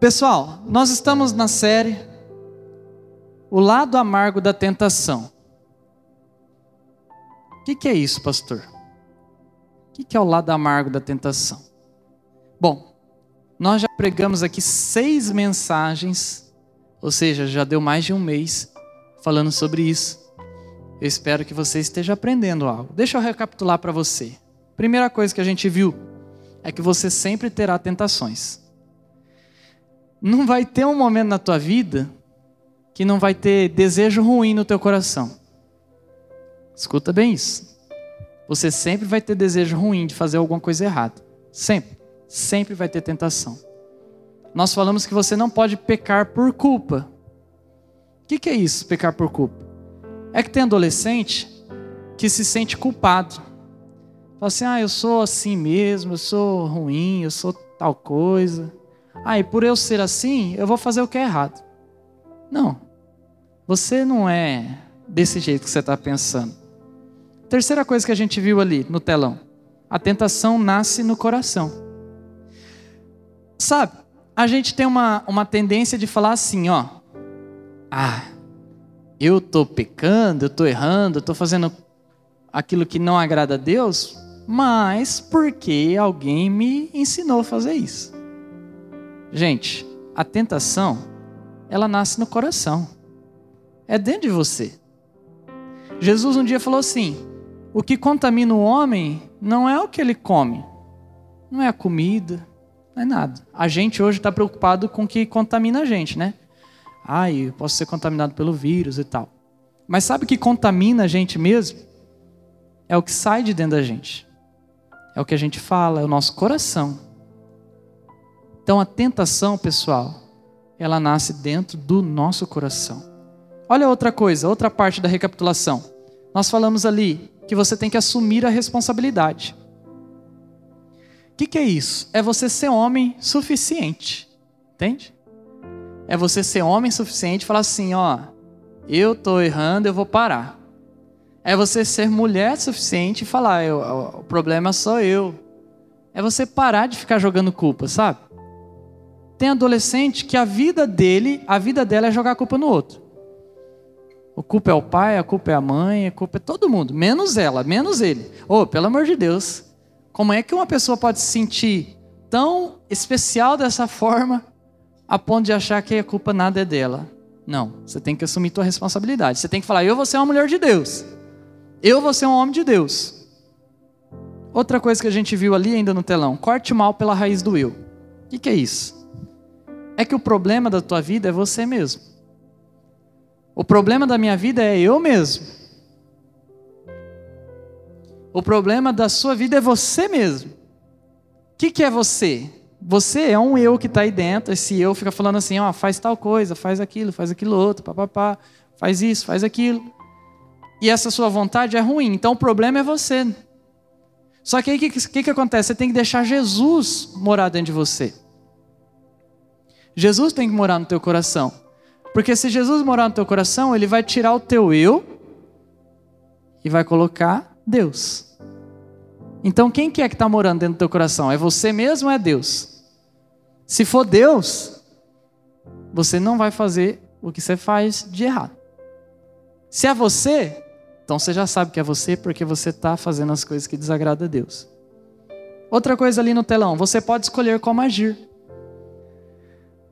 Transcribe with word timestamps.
Pessoal, 0.00 0.62
nós 0.64 0.90
estamos 0.90 1.32
na 1.32 1.48
série 1.48 1.98
O 3.50 3.58
Lado 3.58 3.96
Amargo 3.96 4.40
da 4.40 4.54
Tentação. 4.54 5.32
O 7.50 7.64
que, 7.64 7.74
que, 7.74 7.88
é 7.88 7.94
isso, 7.94 8.22
pastor? 8.22 8.62
O 9.88 9.92
que, 9.94 10.04
que 10.04 10.16
é 10.16 10.20
o 10.20 10.24
lado 10.24 10.50
amargo 10.50 10.88
da 10.88 11.00
tentação? 11.00 11.60
Bom, 12.60 12.94
nós 13.58 13.82
já 13.82 13.88
pregamos 13.96 14.44
aqui 14.44 14.62
seis 14.62 15.32
mensagens, 15.32 16.50
ou 17.02 17.10
seja, 17.10 17.46
já 17.46 17.64
deu 17.64 17.80
mais 17.80 18.04
de 18.04 18.12
um 18.12 18.20
mês 18.20 18.72
falando 19.22 19.50
sobre 19.50 19.82
isso. 19.82 20.18
Eu 21.00 21.08
espero 21.08 21.44
que 21.44 21.52
você 21.52 21.80
esteja 21.80 22.12
aprendendo 22.12 22.68
algo. 22.68 22.92
Deixa 22.94 23.18
eu 23.18 23.22
recapitular 23.22 23.80
para 23.80 23.90
você. 23.90 24.32
Primeira 24.76 25.10
coisa 25.10 25.34
que 25.34 25.40
a 25.40 25.44
gente 25.44 25.68
viu 25.68 25.92
é 26.62 26.70
que 26.70 26.80
você 26.80 27.10
sempre 27.10 27.50
terá 27.50 27.76
tentações. 27.78 28.67
Não 30.20 30.46
vai 30.46 30.64
ter 30.64 30.84
um 30.84 30.96
momento 30.96 31.28
na 31.28 31.38
tua 31.38 31.58
vida 31.58 32.08
que 32.92 33.04
não 33.04 33.18
vai 33.18 33.34
ter 33.34 33.68
desejo 33.68 34.22
ruim 34.22 34.54
no 34.54 34.64
teu 34.64 34.78
coração. 34.78 35.38
Escuta 36.74 37.12
bem 37.12 37.32
isso. 37.32 37.78
Você 38.48 38.70
sempre 38.70 39.06
vai 39.06 39.20
ter 39.20 39.34
desejo 39.34 39.76
ruim 39.76 40.06
de 40.06 40.14
fazer 40.14 40.38
alguma 40.38 40.58
coisa 40.58 40.84
errada. 40.84 41.14
Sempre. 41.52 41.98
Sempre 42.26 42.74
vai 42.74 42.88
ter 42.88 43.00
tentação. 43.00 43.58
Nós 44.54 44.74
falamos 44.74 45.06
que 45.06 45.14
você 45.14 45.36
não 45.36 45.48
pode 45.48 45.76
pecar 45.76 46.32
por 46.32 46.52
culpa. 46.52 47.08
O 48.24 48.26
que, 48.26 48.38
que 48.38 48.48
é 48.48 48.54
isso, 48.54 48.86
pecar 48.86 49.12
por 49.12 49.30
culpa? 49.30 49.66
É 50.32 50.42
que 50.42 50.50
tem 50.50 50.62
adolescente 50.62 51.48
que 52.16 52.28
se 52.28 52.44
sente 52.44 52.76
culpado. 52.76 53.36
Fala 54.38 54.48
assim: 54.48 54.64
ah, 54.64 54.80
eu 54.80 54.88
sou 54.88 55.22
assim 55.22 55.56
mesmo, 55.56 56.14
eu 56.14 56.18
sou 56.18 56.66
ruim, 56.66 57.22
eu 57.22 57.30
sou 57.30 57.52
tal 57.52 57.94
coisa. 57.94 58.72
Ah, 59.24 59.38
e 59.38 59.44
por 59.44 59.64
eu 59.64 59.76
ser 59.76 60.00
assim, 60.00 60.54
eu 60.56 60.66
vou 60.66 60.76
fazer 60.76 61.02
o 61.02 61.08
que 61.08 61.18
é 61.18 61.22
errado. 61.22 61.62
Não. 62.50 62.80
Você 63.66 64.04
não 64.04 64.28
é 64.28 64.78
desse 65.06 65.40
jeito 65.40 65.64
que 65.64 65.70
você 65.70 65.80
está 65.80 65.96
pensando. 65.96 66.54
Terceira 67.48 67.84
coisa 67.84 68.04
que 68.04 68.12
a 68.12 68.14
gente 68.14 68.40
viu 68.40 68.60
ali 68.60 68.86
no 68.88 69.00
telão: 69.00 69.38
a 69.88 69.98
tentação 69.98 70.58
nasce 70.58 71.02
no 71.02 71.16
coração. 71.16 71.72
Sabe, 73.58 73.92
a 74.36 74.46
gente 74.46 74.74
tem 74.74 74.86
uma, 74.86 75.24
uma 75.26 75.44
tendência 75.44 75.98
de 75.98 76.06
falar 76.06 76.32
assim, 76.32 76.68
ó. 76.68 76.86
Ah, 77.90 78.22
eu 79.18 79.38
estou 79.38 79.66
pecando, 79.66 80.44
eu 80.44 80.48
estou 80.48 80.66
errando, 80.66 81.18
eu 81.18 81.20
estou 81.20 81.34
fazendo 81.34 81.72
aquilo 82.52 82.86
que 82.86 82.98
não 82.98 83.18
agrada 83.18 83.54
a 83.54 83.58
Deus, 83.58 84.16
mas 84.46 85.20
porque 85.20 85.96
alguém 85.98 86.48
me 86.48 86.90
ensinou 86.94 87.40
a 87.40 87.44
fazer 87.44 87.74
isso. 87.74 88.17
Gente, 89.32 89.86
a 90.14 90.24
tentação, 90.24 90.98
ela 91.68 91.86
nasce 91.86 92.18
no 92.18 92.26
coração. 92.26 92.88
É 93.86 93.98
dentro 93.98 94.22
de 94.22 94.30
você. 94.30 94.78
Jesus 96.00 96.36
um 96.36 96.44
dia 96.44 96.60
falou 96.60 96.80
assim: 96.80 97.16
o 97.72 97.82
que 97.82 97.96
contamina 97.96 98.54
o 98.54 98.62
homem 98.62 99.22
não 99.40 99.68
é 99.68 99.78
o 99.80 99.88
que 99.88 100.00
ele 100.00 100.14
come, 100.14 100.64
não 101.50 101.62
é 101.62 101.68
a 101.68 101.72
comida, 101.72 102.46
não 102.94 103.02
é 103.02 103.06
nada. 103.06 103.46
A 103.52 103.68
gente 103.68 104.02
hoje 104.02 104.18
está 104.18 104.32
preocupado 104.32 104.88
com 104.88 105.04
o 105.04 105.08
que 105.08 105.26
contamina 105.26 105.80
a 105.80 105.84
gente, 105.84 106.18
né? 106.18 106.34
Ai, 107.04 107.48
eu 107.48 107.52
posso 107.52 107.76
ser 107.76 107.86
contaminado 107.86 108.34
pelo 108.34 108.52
vírus 108.52 108.98
e 108.98 109.04
tal. 109.04 109.28
Mas 109.86 110.04
sabe 110.04 110.24
o 110.24 110.26
que 110.26 110.36
contamina 110.36 111.04
a 111.04 111.06
gente 111.06 111.38
mesmo? 111.38 111.78
É 112.88 112.96
o 112.96 113.02
que 113.02 113.12
sai 113.12 113.42
de 113.42 113.54
dentro 113.54 113.76
da 113.76 113.82
gente. 113.82 114.26
É 115.14 115.20
o 115.20 115.24
que 115.24 115.34
a 115.34 115.38
gente 115.38 115.58
fala, 115.58 116.00
é 116.00 116.04
o 116.04 116.08
nosso 116.08 116.34
coração. 116.34 117.07
Então 118.68 118.78
a 118.78 118.84
tentação, 118.84 119.56
pessoal, 119.56 120.14
ela 120.78 121.00
nasce 121.00 121.32
dentro 121.32 121.78
do 121.78 122.02
nosso 122.02 122.46
coração. 122.46 123.02
Olha 123.66 123.88
outra 123.88 124.12
coisa, 124.12 124.46
outra 124.46 124.68
parte 124.68 125.00
da 125.00 125.08
recapitulação. 125.08 125.82
Nós 126.34 126.50
falamos 126.50 126.84
ali 126.84 127.32
que 127.46 127.54
você 127.54 127.78
tem 127.78 127.88
que 127.88 127.96
assumir 127.96 128.44
a 128.44 128.50
responsabilidade. 128.50 129.56
O 131.32 131.36
que, 131.38 131.46
que 131.46 131.56
é 131.56 131.62
isso? 131.62 132.10
É 132.12 132.20
você 132.20 132.46
ser 132.46 132.68
homem 132.68 133.16
suficiente. 133.20 134.28
Entende? 134.74 135.14
É 136.06 136.14
você 136.14 136.44
ser 136.44 136.60
homem 136.60 136.90
suficiente 136.90 137.44
e 137.44 137.46
falar 137.46 137.60
assim: 137.60 137.94
ó, 137.94 138.18
eu 138.86 139.14
estou 139.14 139.40
errando, 139.40 139.88
eu 139.88 139.94
vou 139.94 140.04
parar. 140.04 140.60
É 141.42 141.56
você 141.56 141.86
ser 141.86 142.10
mulher 142.10 142.58
suficiente 142.58 143.22
e 143.22 143.26
falar: 143.26 143.62
o 143.72 144.24
problema 144.24 144.74
sou 144.74 145.00
eu. 145.00 145.34
É 146.12 146.20
você 146.20 146.44
parar 146.44 146.86
de 146.86 146.98
ficar 146.98 147.18
jogando 147.18 147.50
culpa, 147.50 147.88
sabe? 147.88 148.27
Tem 149.38 149.50
adolescente 149.50 150.24
que 150.24 150.36
a 150.36 150.44
vida 150.44 150.84
dele, 150.86 151.42
a 151.46 151.58
vida 151.58 151.84
dela 151.84 152.08
é 152.08 152.10
jogar 152.10 152.32
a 152.32 152.36
culpa 152.36 152.58
no 152.58 152.66
outro. 152.66 153.00
A 154.36 154.42
culpa 154.42 154.70
é 154.72 154.74
o 154.74 154.82
pai, 154.82 155.16
a 155.16 155.22
culpa 155.22 155.52
é 155.52 155.54
a 155.54 155.60
mãe, 155.60 156.06
a 156.08 156.10
culpa 156.10 156.38
é 156.38 156.40
todo 156.40 156.68
mundo, 156.68 156.92
menos 156.92 157.36
ela, 157.36 157.62
menos 157.62 158.00
ele. 158.00 158.30
Oh, 158.48 158.66
pelo 158.66 158.86
amor 158.86 159.04
de 159.04 159.16
Deus, 159.16 159.64
como 160.12 160.32
é 160.32 160.42
que 160.42 160.54
uma 160.54 160.66
pessoa 160.66 160.96
pode 160.96 161.20
se 161.20 161.26
sentir 161.26 161.96
tão 162.28 162.80
especial 162.90 163.56
dessa 163.56 163.86
forma 163.88 164.44
a 165.06 165.18
ponto 165.18 165.46
de 165.46 165.52
achar 165.52 165.80
que 165.82 165.96
a 165.96 166.04
culpa 166.04 166.32
nada 166.32 166.60
é 166.60 166.64
dela? 166.64 167.08
Não, 167.46 167.74
você 167.86 168.00
tem 168.00 168.14
que 168.14 168.24
assumir 168.24 168.50
tua 168.50 168.64
responsabilidade. 168.64 169.38
Você 169.38 169.48
tem 169.48 169.60
que 169.60 169.66
falar: 169.66 169.84
eu 169.84 169.96
vou 169.96 170.04
ser 170.04 170.18
uma 170.18 170.26
mulher 170.26 170.48
de 170.48 170.58
Deus. 170.58 171.04
Eu 171.80 172.00
vou 172.00 172.12
ser 172.12 172.26
um 172.26 172.32
homem 172.32 172.52
de 172.52 172.62
Deus. 172.62 173.26
Outra 174.52 174.80
coisa 174.80 175.00
que 175.00 175.06
a 175.06 175.12
gente 175.12 175.34
viu 175.36 175.54
ali 175.54 175.74
ainda 175.74 175.94
no 175.94 176.02
telão: 176.02 176.36
corte 176.36 176.74
mal 176.74 176.92
pela 176.92 177.14
raiz 177.14 177.40
do 177.40 177.56
eu. 177.56 177.70
O 177.70 178.28
que, 178.28 178.38
que 178.38 178.48
é 178.48 178.54
isso? 178.54 178.97
É 179.98 180.04
que 180.04 180.14
o 180.14 180.20
problema 180.20 180.70
da 180.70 180.80
tua 180.80 181.02
vida 181.02 181.28
é 181.28 181.32
você 181.32 181.66
mesmo. 181.66 182.00
O 183.52 183.64
problema 183.64 184.06
da 184.06 184.16
minha 184.16 184.36
vida 184.36 184.62
é 184.62 184.78
eu 184.78 185.00
mesmo. 185.00 185.44
O 188.32 188.40
problema 188.40 188.92
da 188.92 189.08
sua 189.08 189.34
vida 189.34 189.56
é 189.56 189.60
você 189.60 190.06
mesmo. 190.06 190.52
O 190.52 191.56
que, 191.58 191.72
que 191.72 191.82
é 191.82 191.90
você? 191.90 192.48
Você 192.80 193.32
é 193.32 193.38
um 193.40 193.58
eu 193.58 193.76
que 193.76 193.88
está 193.88 194.02
aí 194.02 194.12
dentro. 194.12 194.54
Esse 194.54 194.80
eu 194.80 194.94
fica 194.94 195.10
falando 195.10 195.34
assim: 195.34 195.58
ó, 195.58 195.72
faz 195.72 195.98
tal 195.98 196.16
coisa, 196.16 196.54
faz 196.54 196.78
aquilo, 196.78 197.10
faz 197.10 197.32
aquilo 197.32 197.56
outro, 197.56 197.82
papapá, 197.82 198.38
faz 198.76 199.02
isso, 199.02 199.26
faz 199.26 199.42
aquilo. 199.42 199.82
E 200.80 200.88
essa 200.88 201.10
sua 201.10 201.28
vontade 201.28 201.76
é 201.76 201.80
ruim. 201.80 202.14
Então 202.14 202.34
o 202.34 202.36
problema 202.36 202.78
é 202.78 202.82
você. 202.84 203.26
Só 204.44 204.62
que 204.62 204.70
aí 204.70 204.76
o 204.76 204.80
que, 204.80 204.90
que, 204.90 205.22
que 205.24 205.30
acontece? 205.30 205.66
Você 205.66 205.74
tem 205.74 205.88
que 205.88 205.94
deixar 205.94 206.22
Jesus 206.22 207.14
morar 207.16 207.48
dentro 207.48 207.66
de 207.66 207.72
você. 207.72 208.14
Jesus 209.98 210.32
tem 210.32 210.48
que 210.48 210.54
morar 210.54 210.78
no 210.78 210.86
teu 210.86 211.00
coração. 211.00 211.52
Porque 212.14 212.36
se 212.36 212.48
Jesus 212.48 212.84
morar 212.84 213.08
no 213.08 213.14
teu 213.16 213.26
coração, 213.26 213.74
ele 213.74 213.84
vai 213.84 214.00
tirar 214.00 214.32
o 214.32 214.38
teu 214.38 214.72
eu 214.72 215.04
e 216.64 216.70
vai 216.70 216.84
colocar 216.84 217.58
Deus. 217.66 218.38
Então 219.42 219.68
quem 219.72 219.90
que 219.90 220.00
é 220.00 220.08
que 220.08 220.14
está 220.14 220.28
morando 220.28 220.60
dentro 220.60 220.74
do 220.74 220.78
teu 220.78 220.88
coração? 220.88 221.32
É 221.32 221.36
você 221.36 221.72
mesmo 221.72 222.06
ou 222.06 222.14
é 222.14 222.18
Deus? 222.18 222.80
Se 223.66 223.84
for 223.84 224.06
Deus, 224.06 224.84
você 225.92 226.20
não 226.20 226.38
vai 226.38 226.52
fazer 226.52 227.02
o 227.20 227.32
que 227.32 227.40
você 227.40 227.56
faz 227.56 228.06
de 228.08 228.22
errado. 228.22 228.52
Se 229.68 229.88
é 229.88 229.94
você, 229.94 230.62
então 231.04 231.18
você 231.18 231.32
já 231.32 231.44
sabe 231.44 231.72
que 231.72 231.80
é 231.80 231.82
você 231.82 232.16
porque 232.16 232.44
você 232.44 232.70
está 232.70 232.96
fazendo 232.96 233.32
as 233.32 233.42
coisas 233.42 233.66
que 233.66 233.76
desagradam 233.76 234.26
a 234.26 234.30
Deus. 234.30 234.68
Outra 235.68 235.96
coisa 235.96 236.20
ali 236.20 236.32
no 236.32 236.44
telão, 236.44 236.76
você 236.76 237.00
pode 237.00 237.26
escolher 237.26 237.58
como 237.58 237.80
agir. 237.80 238.27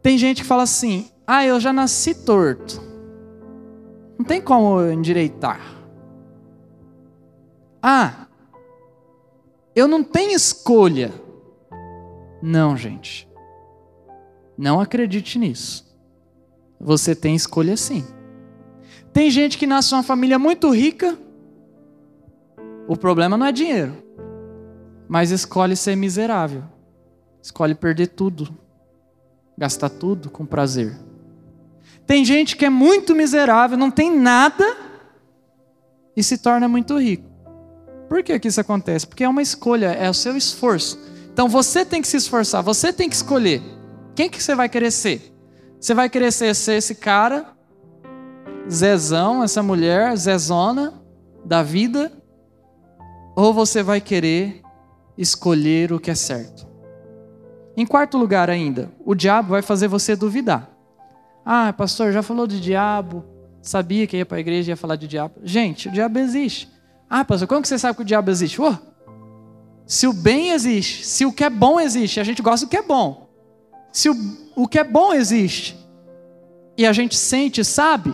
Tem 0.06 0.16
gente 0.16 0.42
que 0.42 0.46
fala 0.46 0.62
assim: 0.62 1.10
ah, 1.26 1.44
eu 1.44 1.58
já 1.58 1.72
nasci 1.72 2.14
torto. 2.14 2.80
Não 4.16 4.24
tem 4.24 4.40
como 4.40 4.80
endireitar. 4.86 5.60
Ah, 7.82 8.28
eu 9.74 9.88
não 9.88 10.04
tenho 10.04 10.30
escolha. 10.30 11.12
Não, 12.40 12.76
gente. 12.76 13.28
Não 14.56 14.80
acredite 14.80 15.40
nisso. 15.40 15.84
Você 16.78 17.12
tem 17.12 17.34
escolha 17.34 17.76
sim. 17.76 18.06
Tem 19.12 19.28
gente 19.28 19.58
que 19.58 19.66
nasce 19.66 19.90
numa 19.90 20.04
família 20.04 20.38
muito 20.38 20.70
rica. 20.70 21.18
O 22.86 22.96
problema 22.96 23.36
não 23.36 23.46
é 23.46 23.50
dinheiro. 23.50 23.96
Mas 25.08 25.32
escolhe 25.32 25.74
ser 25.74 25.96
miserável. 25.96 26.62
Escolhe 27.42 27.74
perder 27.74 28.06
tudo 28.06 28.65
gastar 29.56 29.88
tudo 29.88 30.30
com 30.30 30.44
prazer. 30.44 30.96
Tem 32.06 32.24
gente 32.24 32.56
que 32.56 32.64
é 32.64 32.70
muito 32.70 33.14
miserável, 33.14 33.76
não 33.76 33.90
tem 33.90 34.14
nada 34.16 34.64
e 36.16 36.22
se 36.22 36.38
torna 36.38 36.68
muito 36.68 36.98
rico. 36.98 37.28
Por 38.08 38.22
que, 38.22 38.38
que 38.38 38.48
isso 38.48 38.60
acontece? 38.60 39.06
Porque 39.06 39.24
é 39.24 39.28
uma 39.28 39.42
escolha, 39.42 39.86
é 39.86 40.08
o 40.08 40.14
seu 40.14 40.36
esforço. 40.36 40.98
Então 41.32 41.48
você 41.48 41.84
tem 41.84 42.00
que 42.00 42.08
se 42.08 42.16
esforçar, 42.16 42.62
você 42.62 42.92
tem 42.92 43.08
que 43.08 43.16
escolher. 43.16 43.60
Quem 44.14 44.30
que 44.30 44.42
você 44.42 44.54
vai 44.54 44.68
querer 44.68 44.90
ser? 44.90 45.34
Você 45.80 45.92
vai 45.92 46.08
querer 46.08 46.32
ser, 46.32 46.54
ser 46.54 46.74
esse 46.74 46.94
cara, 46.94 47.54
Zezão, 48.70 49.42
essa 49.42 49.62
mulher, 49.62 50.16
Zezona 50.16 50.94
da 51.44 51.62
vida? 51.62 52.12
Ou 53.36 53.52
você 53.52 53.82
vai 53.82 54.00
querer 54.00 54.62
escolher 55.18 55.92
o 55.92 56.00
que 56.00 56.10
é 56.10 56.14
certo? 56.14 56.65
Em 57.76 57.84
quarto 57.84 58.16
lugar 58.16 58.48
ainda, 58.48 58.90
o 59.04 59.14
diabo 59.14 59.50
vai 59.50 59.62
fazer 59.62 59.86
você 59.86 60.16
duvidar. 60.16 60.70
Ah, 61.44 61.72
pastor, 61.72 62.10
já 62.10 62.22
falou 62.22 62.46
de 62.46 62.60
diabo, 62.60 63.24
sabia 63.60 64.06
que 64.06 64.16
ia 64.16 64.26
para 64.26 64.38
a 64.38 64.40
igreja 64.40 64.70
e 64.70 64.72
ia 64.72 64.76
falar 64.76 64.96
de 64.96 65.06
diabo. 65.06 65.34
Gente, 65.42 65.88
o 65.88 65.92
diabo 65.92 66.18
existe. 66.18 66.70
Ah, 67.08 67.24
pastor, 67.24 67.46
como 67.46 67.62
que 67.62 67.68
você 67.68 67.78
sabe 67.78 67.96
que 67.96 68.02
o 68.02 68.06
diabo 68.06 68.30
existe? 68.30 68.60
Oh, 68.60 68.74
se 69.86 70.06
o 70.06 70.12
bem 70.12 70.50
existe, 70.50 71.06
se 71.06 71.24
o 71.24 71.32
que 71.32 71.44
é 71.44 71.50
bom 71.50 71.78
existe, 71.78 72.18
a 72.18 72.24
gente 72.24 72.42
gosta 72.42 72.66
do 72.66 72.70
que 72.70 72.76
é 72.76 72.82
bom. 72.82 73.28
Se 73.92 74.10
o, 74.10 74.14
o 74.56 74.66
que 74.66 74.78
é 74.78 74.84
bom 74.84 75.12
existe 75.12 75.76
e 76.76 76.84
a 76.84 76.92
gente 76.92 77.16
sente, 77.16 77.64
sabe, 77.64 78.12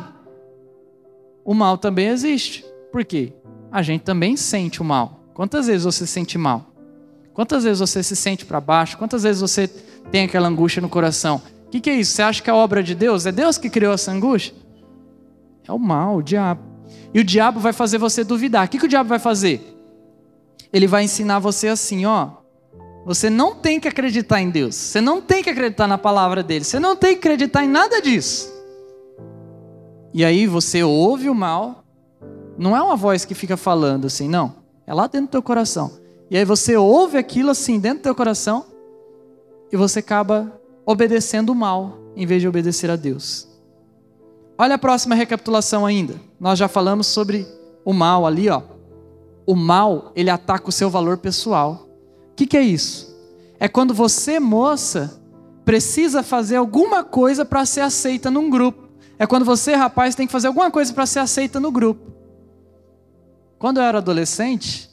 o 1.45 1.55
mal 1.55 1.79
também 1.79 2.09
existe. 2.09 2.65
Por 2.93 3.05
quê? 3.05 3.33
A 3.71 3.81
gente 3.81 4.03
também 4.03 4.37
sente 4.37 4.83
o 4.83 4.85
mal. 4.85 5.21
Quantas 5.33 5.67
vezes 5.67 5.85
você 5.85 6.07
sente 6.07 6.37
mal? 6.37 6.72
Quantas 7.35 7.65
vezes 7.65 7.81
você 7.81 8.03
se 8.03 8.15
sente 8.15 8.45
para 8.45 8.61
baixo? 8.61 8.99
Quantas 8.99 9.23
vezes 9.23 9.41
você 9.41 9.69
tem 10.11 10.25
aquela 10.25 10.49
angústia 10.49 10.83
no 10.83 10.89
coração? 10.89 11.41
O 11.67 11.71
que, 11.71 11.81
que 11.81 11.91
é 11.91 11.95
isso? 11.95 12.13
Você 12.13 12.23
acha 12.23 12.43
que 12.43 12.51
é 12.51 12.53
obra 12.53 12.83
de 12.83 12.95
Deus? 12.95 13.25
É 13.25 13.33
Deus 13.33 13.57
que 13.57 13.71
criou 13.71 13.95
essa 13.95 14.13
angústia? 14.13 14.55
É 15.67 15.73
o 15.73 15.79
mal, 15.79 16.17
o 16.17 16.23
diabo. 16.23 16.61
E 17.15 17.21
o 17.21 17.25
diabo 17.25 17.61
vai 17.61 17.73
fazer 17.73 17.99
você 17.99 18.23
duvidar. 18.25 18.67
O 18.67 18.69
que, 18.69 18.79
que 18.79 18.85
o 18.85 18.89
diabo 18.89 19.09
vai 19.09 19.19
fazer? 19.19 19.79
Ele 20.73 20.87
vai 20.87 21.05
ensinar 21.05 21.39
você 21.39 21.69
assim, 21.69 22.05
ó. 22.05 22.31
Você 23.05 23.29
não 23.29 23.55
tem 23.55 23.81
que 23.81 23.89
acreditar 23.89 24.41
em 24.41 24.51
Deus. 24.51 24.75
Você 24.75 25.01
não 25.01 25.21
tem 25.21 25.43
que 25.43 25.51
acreditar 25.51 25.87
na 25.87 25.99
palavra 25.99 26.43
dele. 26.43 26.65
Você 26.65 26.79
não 26.79 26.95
tem 26.95 27.13
que 27.13 27.19
acreditar 27.19 27.65
em 27.65 27.69
nada 27.69 28.01
disso. 28.01 28.53
E 30.15 30.25
aí 30.25 30.47
você 30.47 30.83
ouve 30.83 31.29
o 31.29 31.35
mal. 31.35 31.85
Não 32.59 32.77
é 32.77 32.83
uma 32.83 32.97
voz 32.97 33.25
que 33.25 33.35
fica 33.35 33.57
falando 33.57 34.07
assim, 34.07 34.29
não. 34.29 34.55
É 34.87 34.93
lá 34.93 35.07
dentro 35.07 35.29
do 35.29 35.31
teu 35.31 35.43
coração. 35.43 36.02
E 36.33 36.39
aí 36.39 36.47
você 36.47 36.79
ouve 36.79 37.19
aquilo 37.19 37.51
assim 37.51 37.79
dentro 37.79 37.99
do 37.99 38.03
teu 38.05 38.15
coração 38.15 38.65
e 39.71 39.77
você 39.77 39.99
acaba 39.99 40.59
obedecendo 40.87 41.51
o 41.51 41.55
mal 41.55 41.99
em 42.17 42.25
vez 42.25 42.41
de 42.41 42.49
obedecer 42.49 42.91
a 42.91 42.97
Deus. 42.97 43.47
Olha 44.57 44.77
a 44.77 44.79
próxima 44.79 45.15
recapitulação 45.15 45.85
ainda. 45.85 46.19
Nós 46.41 46.59
já 46.59 46.69
falamos 46.69 47.07
sobre 47.07 47.47
o 47.85 47.93
mal 47.93 48.27
ali, 48.27 48.49
ó. 48.49 48.63
O 49.45 49.55
mal, 49.55 50.11
ele 50.17 50.31
ataca 50.31 50.71
o 50.71 50.73
seu 50.73 50.89
valor 50.89 51.19
pessoal. 51.19 51.87
O 52.31 52.35
que, 52.35 52.47
que 52.47 52.57
é 52.57 52.63
isso? 52.63 53.15
É 53.61 53.69
quando 53.69 53.93
você, 53.93 54.41
moça, 54.41 55.23
precisa 55.67 56.23
fazer 56.23 56.57
alguma 56.57 57.05
coisa 57.05 57.45
para 57.45 57.67
ser 57.67 57.83
aceita 57.83 58.31
num 58.31 58.49
grupo. 58.49 58.89
É 59.19 59.27
quando 59.27 59.45
você, 59.45 59.75
rapaz, 59.75 60.15
tem 60.15 60.27
que 60.27 60.33
fazer 60.33 60.47
alguma 60.47 60.71
coisa 60.71 60.95
para 60.95 61.05
ser 61.05 61.19
aceita 61.19 61.61
no 61.61 61.71
grupo. 61.71 62.11
Quando 63.59 63.81
eu 63.81 63.83
era 63.83 63.99
adolescente 63.99 64.92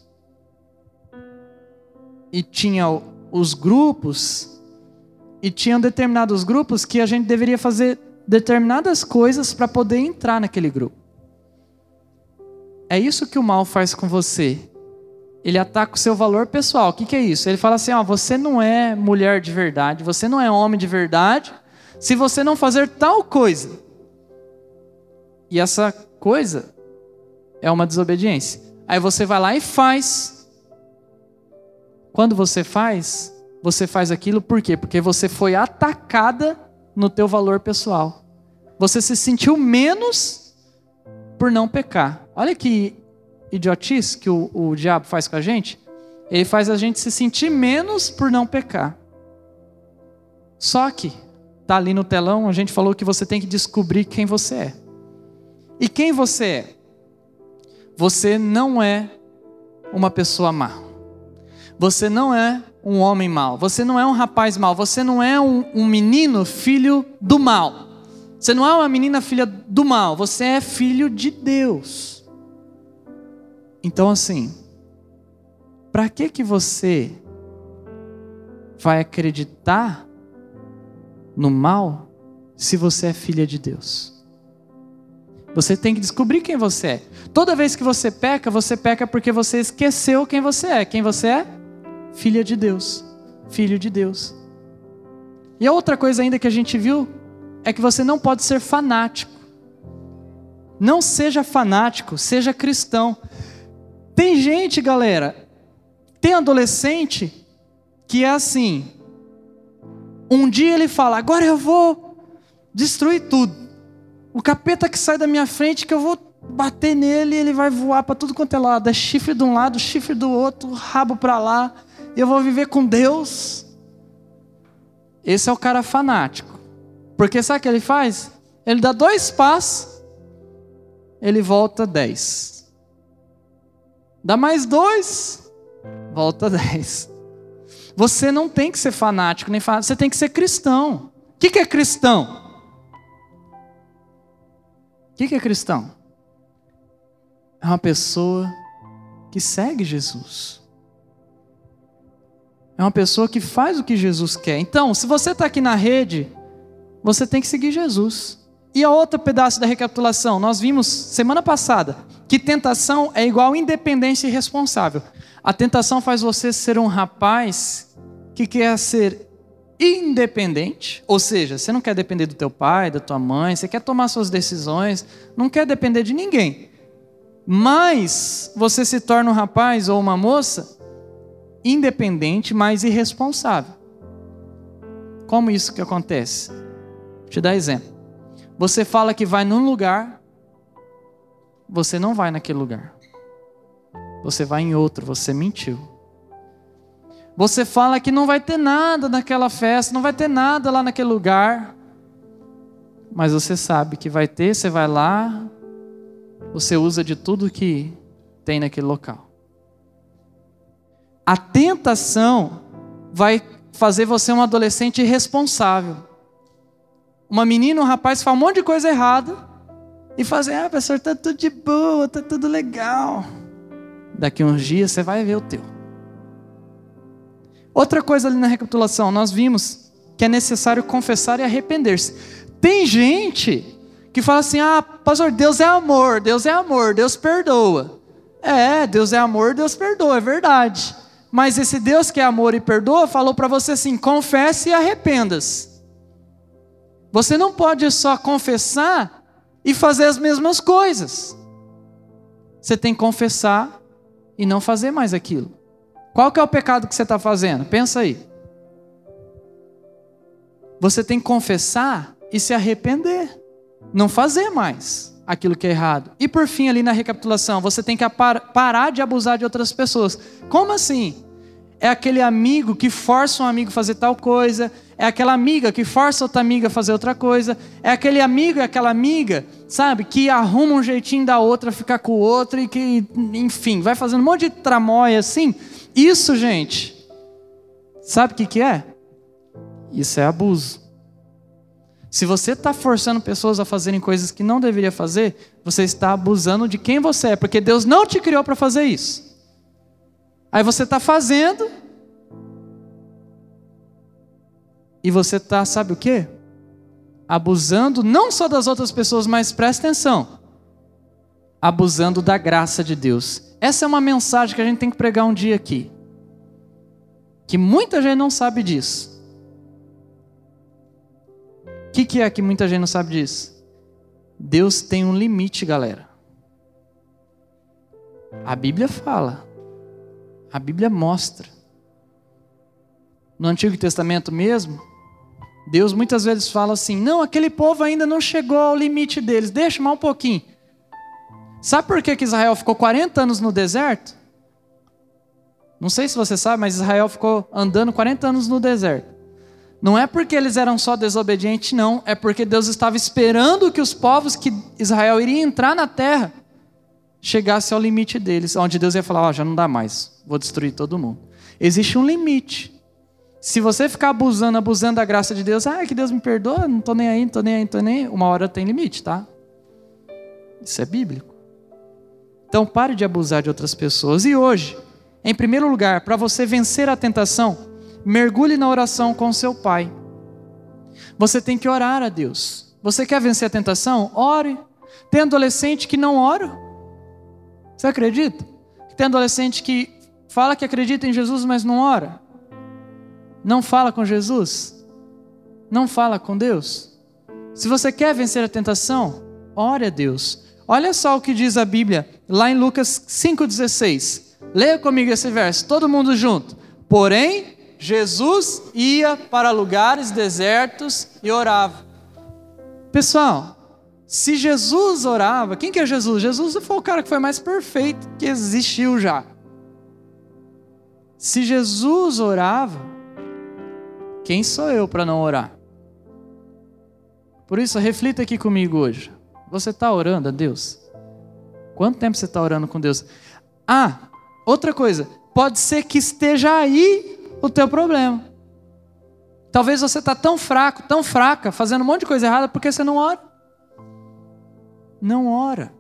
e 2.32 2.44
tinha 2.44 2.86
os 3.32 3.54
grupos, 3.54 4.60
e 5.42 5.50
tinham 5.50 5.80
determinados 5.80 6.44
grupos 6.44 6.86
que 6.86 7.00
a 7.00 7.06
gente 7.06 7.26
deveria 7.26 7.58
fazer 7.58 7.98
determinadas 8.28 9.04
coisas 9.04 9.54
para 9.54 9.68
poder 9.68 9.98
entrar 9.98 10.40
naquele 10.40 10.70
grupo. 10.70 10.96
É 12.90 12.98
isso 12.98 13.28
que 13.28 13.38
o 13.38 13.44
mal 13.44 13.66
faz 13.66 13.94
com 13.94 14.08
você. 14.08 14.58
Ele 15.44 15.58
ataca 15.58 15.96
o 15.96 15.98
seu 15.98 16.16
valor 16.16 16.48
pessoal. 16.48 16.90
O 16.90 16.94
que, 16.94 17.06
que 17.06 17.16
é 17.16 17.22
isso? 17.22 17.48
Ele 17.48 17.58
fala 17.58 17.76
assim: 17.76 17.92
ó, 17.92 18.04
você 18.04 18.38
não 18.38 18.62
é 18.62 18.96
mulher 18.96 19.40
de 19.40 19.52
verdade, 19.52 20.04
você 20.04 20.28
não 20.28 20.42
é 20.42 20.50
homem 20.50 20.78
de 20.78 20.88
verdade, 20.88 21.54
se 22.00 22.16
você 22.16 22.44
não 22.44 22.56
fazer 22.56 22.88
tal 22.88 23.24
coisa. 23.24 23.70
E 25.50 25.60
essa 25.60 25.92
coisa 26.20 26.74
é 27.62 27.72
uma 27.72 27.88
desobediência. 27.88 28.62
Aí 28.88 29.00
você 29.00 29.26
vai 29.26 29.40
lá 29.40 29.56
e 29.56 29.62
faz. 29.62 30.39
Quando 32.14 32.36
você 32.36 32.64
faz, 32.64 33.34
você 33.62 33.86
faz 33.86 34.12
aquilo 34.12 34.42
por 34.42 34.62
quê? 34.62 34.76
Porque 34.76 35.02
você 35.02 35.28
foi 35.30 35.56
atacada 35.56 36.60
no 36.96 37.10
teu 37.10 37.28
valor 37.28 37.60
pessoal. 37.60 38.24
Você 38.78 39.02
se 39.02 39.16
sentiu 39.16 39.58
menos 39.58 40.56
por 41.38 41.52
não 41.52 41.68
pecar. 41.68 42.28
Olha 42.36 42.56
que 42.56 42.96
idiotice 43.52 44.18
que 44.18 44.30
o, 44.30 44.50
o 44.54 44.76
diabo 44.76 45.06
faz 45.06 45.28
com 45.28 45.36
a 45.36 45.42
gente. 45.42 45.80
Ele 46.30 46.46
faz 46.46 46.70
a 46.70 46.78
gente 46.78 47.00
se 47.00 47.12
sentir 47.12 47.50
menos 47.50 48.10
por 48.10 48.30
não 48.32 48.46
pecar. 48.46 48.98
Só 50.58 50.90
que, 50.92 51.12
tá 51.66 51.78
ali 51.78 51.94
no 51.94 52.04
telão, 52.04 52.48
a 52.48 52.52
gente 52.52 52.72
falou 52.72 52.94
que 52.94 53.06
você 53.06 53.26
tem 53.26 53.40
que 53.40 53.48
descobrir 53.48 54.06
quem 54.06 54.26
você 54.26 54.56
é. 54.56 54.74
E 55.80 55.88
quem 55.88 56.12
você 56.12 56.46
é? 56.46 56.76
Você 57.96 58.38
não 58.38 58.82
é 58.82 59.10
uma 59.94 60.12
pessoa 60.12 60.52
má. 60.52 60.89
Você 61.80 62.10
não 62.10 62.34
é 62.36 62.62
um 62.84 63.00
homem 63.00 63.30
mau. 63.30 63.58
Você 63.58 63.86
não 63.86 63.98
é 63.98 64.06
um 64.06 64.12
rapaz 64.12 64.58
mau. 64.58 64.76
Você 64.76 65.02
não 65.02 65.24
é 65.24 65.40
um, 65.40 65.64
um 65.74 65.86
menino 65.86 66.44
filho 66.44 67.06
do 67.22 67.40
mal. 67.40 67.88
Você 68.38 68.54
não 68.54 68.68
é 68.68 68.74
uma 68.76 68.90
menina 68.90 69.22
filha 69.22 69.46
do 69.46 69.86
mal. 69.86 70.16
Você 70.18 70.44
é 70.44 70.62
filho 70.62 71.10
de 71.10 71.32
Deus. 71.32 72.26
Então, 73.82 74.10
assim, 74.10 74.54
para 75.90 76.10
que 76.10 76.30
que 76.30 76.44
você 76.44 77.12
vai 78.78 79.00
acreditar 79.00 80.06
no 81.36 81.50
mal 81.50 82.10
se 82.58 82.76
você 82.76 83.08
é 83.08 83.14
filha 83.14 83.48
de 83.48 83.58
Deus? 83.58 84.20
Você 85.56 85.78
tem 85.78 85.96
que 85.96 86.02
descobrir 86.02 86.42
quem 86.42 86.58
você 86.58 86.88
é. 86.88 87.02
Toda 87.34 87.56
vez 87.56 87.76
que 87.76 87.84
você 87.84 88.12
peca, 88.12 88.52
você 88.52 88.76
peca 88.76 89.08
porque 89.08 89.32
você 89.32 89.60
esqueceu 89.60 90.28
quem 90.28 90.42
você 90.42 90.68
é. 90.68 90.86
Quem 90.86 91.02
você 91.02 91.28
é? 91.28 91.59
Filha 92.14 92.44
de 92.44 92.56
Deus, 92.56 93.04
filho 93.50 93.80
de 93.80 93.90
Deus. 93.90 94.36
E 95.60 95.68
a 95.68 95.72
outra 95.72 95.98
coisa 95.98 96.22
ainda 96.22 96.40
que 96.40 96.48
a 96.48 96.52
gente 96.52 96.78
viu 96.78 97.08
é 97.64 97.74
que 97.74 97.82
você 97.82 98.04
não 98.04 98.18
pode 98.18 98.44
ser 98.44 98.60
fanático. 98.60 99.32
Não 100.80 101.02
seja 101.02 101.44
fanático, 101.44 102.18
seja 102.18 102.54
cristão. 102.54 103.18
Tem 104.16 104.38
gente, 104.38 104.82
galera, 104.82 105.48
tem 106.22 106.34
adolescente 106.34 107.46
que 108.08 108.24
é 108.24 108.30
assim. 108.30 108.86
Um 110.32 110.50
dia 110.50 110.74
ele 110.74 110.88
fala: 110.88 111.18
agora 111.18 111.44
eu 111.44 111.58
vou 111.58 112.18
destruir 112.74 113.28
tudo. 113.28 113.54
O 114.34 114.42
capeta 114.42 114.88
que 114.88 114.98
sai 114.98 115.18
da 115.18 115.28
minha 115.28 115.46
frente, 115.46 115.86
que 115.86 115.94
eu 115.94 116.00
vou 116.00 116.18
bater 116.52 116.96
nele, 116.96 117.36
ele 117.36 117.52
vai 117.52 117.70
voar 117.70 118.04
para 118.04 118.16
tudo 118.16 118.34
quanto 118.34 118.56
é 118.56 118.60
lado. 118.60 118.90
É 118.90 118.94
chifre 118.94 119.34
de 119.34 119.44
um 119.44 119.54
lado, 119.54 119.78
chifre 119.78 120.16
do 120.16 120.30
outro, 120.30 120.72
rabo 120.72 121.18
para 121.18 121.38
lá 121.40 121.74
eu 122.20 122.28
vou 122.28 122.42
viver 122.42 122.68
com 122.68 122.86
Deus. 122.86 123.66
Esse 125.24 125.50
é 125.50 125.54
o 125.54 125.58
cara 125.58 125.84
fanático. 125.84 126.60
Porque 127.18 127.42
sabe 127.44 127.60
o 127.60 127.62
que 127.62 127.70
ele 127.70 127.80
faz? 127.80 128.32
Ele 128.66 128.82
dá 128.82 128.92
dois 128.92 129.32
passos, 129.32 130.02
ele 131.22 131.42
volta 131.42 131.86
dez. 131.86 132.72
Dá 134.24 134.38
mais 134.38 134.66
dois, 134.66 135.52
volta 136.14 136.50
dez. 136.50 137.10
Você 137.96 138.32
não 138.32 138.48
tem 138.48 138.72
que 138.72 138.80
ser 138.80 138.92
fanático, 138.92 139.52
nem 139.52 139.60
fanático, 139.60 139.88
você 139.88 139.96
tem 139.96 140.10
que 140.10 140.18
ser 140.18 140.30
cristão. 140.30 141.12
O 141.36 141.40
que 141.40 141.60
é 141.60 141.66
cristão? 141.66 142.62
O 145.12 145.16
que 145.16 145.36
é 145.36 145.40
cristão? 145.40 145.92
É 147.62 147.66
uma 147.66 147.78
pessoa 147.78 148.50
que 149.32 149.42
segue 149.42 149.84
Jesus. 149.84 150.59
É 152.80 152.82
uma 152.82 152.92
pessoa 152.92 153.28
que 153.28 153.42
faz 153.42 153.78
o 153.78 153.84
que 153.84 153.98
Jesus 153.98 154.38
quer. 154.38 154.58
Então, 154.58 154.94
se 154.94 155.06
você 155.06 155.32
está 155.32 155.46
aqui 155.46 155.60
na 155.60 155.76
rede, 155.76 156.32
você 157.04 157.28
tem 157.28 157.42
que 157.42 157.48
seguir 157.48 157.74
Jesus. 157.74 158.40
E 158.74 158.86
a 158.86 158.90
outro 158.90 159.20
pedaço 159.20 159.60
da 159.60 159.68
recapitulação, 159.68 160.40
nós 160.40 160.62
vimos 160.62 160.88
semana 160.88 161.44
passada 161.44 161.98
que 162.26 162.40
tentação 162.40 163.12
é 163.14 163.28
igual 163.28 163.54
independência 163.54 164.30
e 164.30 164.32
responsável. 164.32 165.02
A 165.44 165.52
tentação 165.52 166.00
faz 166.00 166.22
você 166.22 166.54
ser 166.54 166.80
um 166.80 166.88
rapaz 166.88 167.98
que 168.34 168.48
quer 168.48 168.78
ser 168.80 169.28
independente, 169.78 171.04
ou 171.06 171.20
seja, 171.20 171.58
você 171.58 171.74
não 171.74 171.82
quer 171.82 171.94
depender 171.94 172.28
do 172.28 172.36
teu 172.36 172.50
pai, 172.50 172.90
da 172.90 173.02
tua 173.02 173.20
mãe, 173.20 173.58
você 173.58 173.68
quer 173.68 173.82
tomar 173.82 174.08
suas 174.08 174.30
decisões, 174.30 175.06
não 175.36 175.50
quer 175.50 175.66
depender 175.66 176.02
de 176.02 176.14
ninguém. 176.14 176.70
Mas 177.46 178.54
você 178.56 178.86
se 178.86 179.02
torna 179.02 179.32
um 179.32 179.34
rapaz 179.34 179.90
ou 179.90 180.00
uma 180.00 180.16
moça 180.16 180.79
independente, 181.64 182.54
mas 182.54 182.84
irresponsável. 182.84 183.74
Como 185.28 185.52
isso 185.52 185.74
que 185.74 185.82
acontece? 185.82 186.52
Vou 186.52 187.30
te 187.30 187.42
dar 187.42 187.56
exemplo. 187.56 187.88
Você 188.58 188.84
fala 188.84 189.14
que 189.14 189.26
vai 189.26 189.46
num 189.46 189.66
lugar, 189.66 190.22
você 191.68 192.00
não 192.00 192.14
vai 192.14 192.32
naquele 192.32 192.60
lugar. 192.60 192.96
Você 194.24 194.44
vai 194.44 194.62
em 194.64 194.76
outro, 194.76 195.06
você 195.06 195.34
mentiu. 195.34 195.80
Você 197.38 197.64
fala 197.64 198.00
que 198.00 198.12
não 198.12 198.26
vai 198.26 198.40
ter 198.40 198.58
nada 198.58 199.08
naquela 199.08 199.50
festa, 199.50 199.94
não 199.94 200.02
vai 200.02 200.12
ter 200.12 200.28
nada 200.28 200.70
lá 200.72 200.84
naquele 200.84 201.08
lugar. 201.08 201.76
Mas 203.12 203.32
você 203.32 203.56
sabe 203.56 203.96
que 203.96 204.10
vai 204.10 204.28
ter, 204.28 204.54
você 204.54 204.70
vai 204.70 204.88
lá, 204.88 205.48
você 206.54 206.76
usa 206.76 207.04
de 207.04 207.16
tudo 207.16 207.50
que 207.50 207.94
tem 208.44 208.60
naquele 208.60 208.88
local 208.88 209.29
a 211.30 211.38
tentação 211.38 212.60
vai 213.14 213.40
fazer 213.72 214.04
você 214.04 214.34
um 214.34 214.42
adolescente 214.42 215.00
irresponsável. 215.00 215.98
Uma 217.30 217.46
menina, 217.46 217.80
um 217.80 217.84
rapaz 217.84 218.24
fala 218.24 218.36
um 218.36 218.40
monte 218.40 218.56
de 218.56 218.64
coisa 218.64 218.90
errada 218.90 219.38
e 220.18 220.24
fazer, 220.24 220.56
ah, 220.56 220.68
professor, 220.68 221.00
tá 221.00 221.14
tudo 221.14 221.38
de 221.38 221.52
boa, 221.52 222.08
tá 222.08 222.20
tudo 222.20 222.48
legal. 222.48 223.24
Daqui 224.18 224.44
uns 224.44 224.64
dias 224.64 224.92
você 224.92 225.04
vai 225.04 225.24
ver 225.24 225.36
o 225.36 225.42
teu. 225.42 225.62
Outra 227.76 228.02
coisa 228.02 228.28
ali 228.28 228.38
na 228.38 228.48
recapitulação, 228.48 229.12
nós 229.12 229.30
vimos 229.30 229.92
que 230.18 230.26
é 230.26 230.28
necessário 230.28 230.82
confessar 230.82 231.40
e 231.40 231.44
arrepender-se. 231.44 232.16
Tem 232.60 232.88
gente 232.88 233.78
que 234.12 234.24
fala 234.24 234.40
assim: 234.40 234.60
ah, 234.60 234.82
pastor, 234.82 235.30
Deus 235.30 235.60
é 235.60 235.66
amor, 235.66 236.22
Deus 236.22 236.48
é 236.48 236.52
amor, 236.52 236.96
Deus 236.96 237.16
perdoa. 237.16 238.02
É, 238.42 238.88
Deus 238.88 239.14
é 239.14 239.20
amor, 239.20 239.54
Deus 239.54 239.76
perdoa, 239.76 240.18
é 240.18 240.22
verdade. 240.22 240.98
Mas 241.32 241.58
esse 241.58 241.80
Deus 241.80 242.10
que 242.10 242.20
é 242.20 242.24
amor 242.24 242.54
e 242.54 242.60
perdoa 242.60 243.08
falou 243.08 243.34
para 243.34 243.48
você 243.48 243.74
assim: 243.74 243.98
confesse 243.98 244.70
e 244.70 244.74
arrependas. 244.74 245.84
Você 247.12 247.38
não 247.38 247.54
pode 247.54 247.90
só 247.92 248.18
confessar 248.18 249.24
e 249.64 249.74
fazer 249.74 250.06
as 250.06 250.18
mesmas 250.18 250.60
coisas. 250.60 251.38
Você 252.62 252.76
tem 252.78 252.94
que 252.94 253.00
confessar 253.00 253.82
e 254.38 254.46
não 254.46 254.60
fazer 254.60 254.92
mais 254.92 255.14
aquilo. 255.14 255.52
Qual 256.14 256.32
que 256.32 256.40
é 256.40 256.44
o 256.44 256.48
pecado 256.48 256.88
que 256.88 256.96
você 256.96 257.04
está 257.04 257.20
fazendo? 257.20 257.66
Pensa 257.66 258.02
aí. 258.02 258.28
Você 260.80 261.04
tem 261.04 261.20
que 261.20 261.26
confessar 261.26 262.16
e 262.32 262.40
se 262.40 262.54
arrepender. 262.54 263.40
Não 263.94 264.10
fazer 264.10 264.50
mais 264.50 265.19
aquilo 265.30 265.56
que 265.56 265.68
é 265.68 265.70
errado. 265.70 266.10
E 266.20 266.28
por 266.28 266.48
fim, 266.48 266.70
ali 266.70 266.82
na 266.82 266.92
recapitulação, 266.92 267.62
você 267.62 267.84
tem 267.84 267.96
que 267.96 268.04
parar 268.10 268.92
de 268.92 269.00
abusar 269.00 269.38
de 269.38 269.44
outras 269.44 269.72
pessoas. 269.72 270.18
Como 270.50 270.74
assim? 270.74 271.24
É 271.80 271.88
aquele 271.88 272.20
amigo 272.20 272.76
que 272.76 272.90
força 272.90 273.44
um 273.44 273.46
amigo 273.46 273.70
a 273.70 273.72
fazer 273.72 273.94
tal 273.94 274.16
coisa, 274.16 274.72
é 274.98 275.06
aquela 275.06 275.32
amiga 275.32 275.72
que 275.72 275.86
força 275.86 276.26
outra 276.26 276.42
amiga 276.42 276.66
a 276.66 276.70
fazer 276.70 276.92
outra 276.92 277.14
coisa, 277.14 277.56
é 277.84 277.92
aquele 277.92 278.20
amigo 278.20 278.58
e 278.58 278.64
aquela 278.64 278.90
amiga, 278.90 279.46
sabe, 279.68 280.04
que 280.04 280.32
arruma 280.32 280.74
um 280.74 280.82
jeitinho 280.82 281.28
da 281.28 281.38
outra 281.38 281.72
ficar 281.72 282.00
com 282.00 282.14
o 282.14 282.20
outro 282.20 282.60
e 282.60 282.68
que, 282.68 283.06
enfim, 283.34 283.82
vai 283.82 283.94
fazendo 283.94 284.22
um 284.22 284.26
monte 284.26 284.50
de 284.50 284.50
tramóia 284.50 285.20
assim. 285.20 285.54
Isso, 285.96 286.36
gente, 286.36 287.08
sabe 288.02 288.34
o 288.34 288.36
que, 288.36 288.48
que 288.48 288.62
é? 288.64 288.84
Isso 289.94 290.20
é 290.20 290.26
abuso. 290.26 290.89
Se 292.10 292.26
você 292.26 292.54
está 292.54 292.74
forçando 292.74 293.22
pessoas 293.22 293.60
a 293.60 293.66
fazerem 293.66 294.00
coisas 294.00 294.32
que 294.32 294.42
não 294.42 294.60
deveria 294.60 294.92
fazer, 294.92 295.60
você 295.64 295.84
está 295.84 296.12
abusando 296.14 296.68
de 296.68 296.78
quem 296.78 297.00
você 297.00 297.30
é, 297.30 297.36
porque 297.36 297.62
Deus 297.62 297.86
não 297.86 298.06
te 298.06 298.20
criou 298.20 298.44
para 298.44 298.56
fazer 298.56 298.84
isso. 298.84 299.38
Aí 300.52 300.64
você 300.64 300.84
está 300.84 301.00
fazendo, 301.00 301.70
e 305.04 305.12
você 305.12 305.38
está, 305.38 305.64
sabe 305.66 305.94
o 305.94 305.96
que? 305.96 306.26
Abusando 307.28 308.04
não 308.04 308.32
só 308.32 308.48
das 308.48 308.66
outras 308.66 308.92
pessoas, 308.92 309.28
mas 309.28 309.52
presta 309.52 309.88
atenção, 309.88 310.40
abusando 311.62 312.22
da 312.22 312.38
graça 312.38 312.84
de 312.84 312.96
Deus. 312.96 313.56
Essa 313.62 313.86
é 313.86 313.88
uma 313.88 314.02
mensagem 314.02 314.56
que 314.56 314.62
a 314.62 314.66
gente 314.66 314.80
tem 314.80 314.90
que 314.90 314.98
pregar 314.98 315.26
um 315.26 315.34
dia 315.34 315.56
aqui, 315.56 315.92
que 317.46 317.58
muita 317.58 318.02
gente 318.02 318.18
não 318.18 318.32
sabe 318.32 318.64
disso. 318.64 319.19
O 321.90 321.92
que, 321.92 322.06
que 322.06 322.22
é 322.22 322.30
que 322.30 322.42
muita 322.42 322.68
gente 322.68 322.80
não 322.80 322.88
sabe 322.88 323.12
disso? 323.12 323.66
Deus 324.40 324.82
tem 324.82 325.04
um 325.04 325.14
limite, 325.14 325.66
galera. 325.66 326.08
A 328.46 328.56
Bíblia 328.56 328.88
fala. 328.88 329.46
A 330.54 330.60
Bíblia 330.60 330.90
mostra. 330.90 331.50
No 333.40 333.48
Antigo 333.48 333.76
Testamento 333.76 334.32
mesmo, 334.32 334.80
Deus 335.72 335.92
muitas 335.92 336.26
vezes 336.26 336.50
fala 336.50 336.74
assim: 336.74 336.96
não, 336.96 337.24
aquele 337.24 337.50
povo 337.50 337.84
ainda 337.84 338.06
não 338.06 338.22
chegou 338.22 338.58
ao 338.58 338.76
limite 338.76 339.20
deles, 339.20 339.50
deixa 339.50 339.82
mais 339.82 339.96
um 339.96 340.00
pouquinho. 340.00 340.44
Sabe 341.62 341.88
por 341.88 342.02
que, 342.04 342.16
que 342.16 342.24
Israel 342.24 342.56
ficou 342.56 342.76
40 342.76 343.22
anos 343.22 343.40
no 343.40 343.52
deserto? 343.52 344.16
Não 345.80 345.90
sei 345.90 346.08
se 346.08 346.16
você 346.16 346.38
sabe, 346.38 346.62
mas 346.62 346.76
Israel 346.76 347.10
ficou 347.10 347.50
andando 347.52 347.92
40 347.92 348.28
anos 348.28 348.48
no 348.48 348.60
deserto. 348.60 349.19
Não 349.82 349.98
é 349.98 350.06
porque 350.06 350.36
eles 350.36 350.58
eram 350.58 350.78
só 350.78 350.96
desobedientes, 350.96 351.72
não. 351.72 352.04
É 352.06 352.14
porque 352.14 352.44
Deus 352.44 352.68
estava 352.68 352.98
esperando 352.98 353.72
que 353.72 353.80
os 353.80 353.94
povos 353.94 354.36
que 354.36 354.54
Israel 354.78 355.22
iria 355.22 355.42
entrar 355.42 355.76
na 355.76 355.88
terra 355.88 356.34
chegasse 357.22 357.74
ao 357.74 357.80
limite 357.80 358.20
deles, 358.20 358.56
onde 358.56 358.80
Deus 358.80 358.96
ia 358.96 359.04
falar: 359.04 359.30
oh, 359.30 359.34
já 359.34 359.46
não 359.46 359.56
dá 359.56 359.68
mais, 359.68 360.22
vou 360.26 360.38
destruir 360.38 360.74
todo 360.74 360.98
mundo. 360.98 361.20
Existe 361.60 361.98
um 361.98 362.06
limite. 362.06 362.78
Se 363.42 363.62
você 363.62 363.88
ficar 363.88 364.10
abusando, 364.10 364.58
abusando 364.58 364.98
da 364.98 365.06
graça 365.06 365.34
de 365.34 365.44
Deus, 365.44 365.66
ah, 365.66 365.86
que 365.86 365.96
Deus 365.96 366.12
me 366.12 366.20
perdoa, 366.20 366.68
não 366.68 366.80
estou 366.80 366.94
nem 366.94 367.08
aí, 367.08 367.20
não 367.22 367.28
estou 367.28 367.44
nem 367.44 367.54
aí, 367.54 367.60
não 367.62 367.66
estou 367.66 367.82
nem 367.82 368.00
aí, 368.00 368.08
uma 368.10 368.26
hora 368.26 368.50
tem 368.50 368.66
limite, 368.66 369.02
tá? 369.02 369.26
Isso 370.62 370.82
é 370.82 370.86
bíblico. 370.86 371.34
Então 372.50 372.66
pare 372.66 372.96
de 372.96 373.06
abusar 373.06 373.42
de 373.42 373.48
outras 373.48 373.74
pessoas. 373.74 374.26
E 374.26 374.36
hoje, 374.36 374.78
em 375.24 375.34
primeiro 375.34 375.70
lugar, 375.70 376.02
para 376.02 376.18
você 376.18 376.46
vencer 376.46 376.90
a 376.90 376.98
tentação, 376.98 377.69
mergulhe 378.06 378.58
na 378.58 378.68
oração 378.68 379.14
com 379.14 379.32
seu 379.32 379.54
pai. 379.54 379.92
Você 381.18 381.42
tem 381.42 381.58
que 381.58 381.68
orar 381.68 382.02
a 382.02 382.10
Deus. 382.10 382.76
Você 382.82 383.06
quer 383.06 383.20
vencer 383.20 383.48
a 383.48 383.50
tentação? 383.50 384.12
Ore. 384.16 384.58
Tem 385.12 385.22
adolescente 385.22 385.88
que 385.88 385.98
não 385.98 386.18
ora. 386.18 386.58
Você 387.78 387.88
acredita? 387.88 388.46
Tem 388.96 389.06
adolescente 389.06 389.64
que 389.64 389.90
fala 390.28 390.56
que 390.56 390.66
acredita 390.66 391.08
em 391.08 391.14
Jesus, 391.14 391.46
mas 391.46 391.64
não 391.64 391.80
ora. 391.80 392.22
Não 393.44 393.62
fala 393.62 393.92
com 393.92 394.06
Jesus. 394.06 394.76
Não 395.70 395.88
fala 395.88 396.20
com 396.20 396.38
Deus. 396.38 396.98
Se 397.54 397.68
você 397.68 397.92
quer 397.92 398.14
vencer 398.14 398.44
a 398.44 398.50
tentação, 398.50 399.24
ore 399.56 399.86
a 399.86 399.90
Deus. 399.90 400.44
Olha 400.68 400.94
só 400.94 401.18
o 401.18 401.22
que 401.22 401.34
diz 401.34 401.58
a 401.58 401.66
Bíblia 401.66 402.08
lá 402.28 402.50
em 402.50 402.58
Lucas 402.58 403.04
5,16. 403.08 404.38
Leia 404.54 404.80
comigo 404.80 405.12
esse 405.12 405.30
verso, 405.30 405.68
todo 405.68 405.90
mundo 405.90 406.16
junto. 406.16 406.56
Porém, 406.88 407.58
Jesus 407.82 408.62
ia 408.74 409.16
para 409.16 409.52
lugares 409.52 410.12
desertos 410.12 411.08
e 411.24 411.32
orava. 411.32 411.86
Pessoal, 412.92 413.56
se 414.06 414.36
Jesus 414.36 415.06
orava, 415.06 415.56
quem 415.56 415.72
que 415.72 415.80
é 415.80 415.86
Jesus? 415.86 416.22
Jesus 416.22 416.58
foi 416.62 416.76
o 416.76 416.82
cara 416.82 417.02
que 417.02 417.08
foi 417.08 417.20
mais 417.20 417.40
perfeito 417.40 418.06
que 418.20 418.26
existiu 418.26 419.00
já. 419.00 419.24
Se 421.18 421.44
Jesus 421.44 422.20
orava, 422.20 422.82
quem 424.26 424.44
sou 424.44 424.70
eu 424.70 424.86
para 424.86 425.06
não 425.06 425.22
orar? 425.22 425.58
Por 427.48 427.60
isso, 427.60 427.80
reflita 427.80 428.24
aqui 428.24 428.38
comigo 428.38 428.78
hoje. 428.78 429.10
Você 429.50 429.70
está 429.70 429.92
orando 429.94 430.28
a 430.28 430.32
Deus? 430.32 430.80
Quanto 431.76 431.98
tempo 431.98 432.18
você 432.18 432.26
está 432.26 432.42
orando 432.42 432.68
com 432.68 432.80
Deus? 432.80 433.06
Ah, 433.66 434.10
outra 434.46 434.74
coisa, 434.74 435.08
pode 435.34 435.60
ser 435.60 435.84
que 435.84 435.98
esteja 435.98 436.54
aí 436.58 437.19
o 437.42 437.50
teu 437.50 437.68
problema. 437.68 438.24
Talvez 439.52 439.82
você 439.82 440.00
está 440.00 440.14
tão 440.14 440.38
fraco, 440.38 440.84
tão 440.84 441.04
fraca, 441.04 441.52
fazendo 441.52 441.82
um 441.82 441.86
monte 441.86 442.02
de 442.02 442.06
coisa 442.06 442.28
errada 442.28 442.48
porque 442.48 442.72
você 442.72 442.84
não 442.84 442.98
ora. 442.98 443.20
Não 445.02 445.28
ora. 445.28 445.74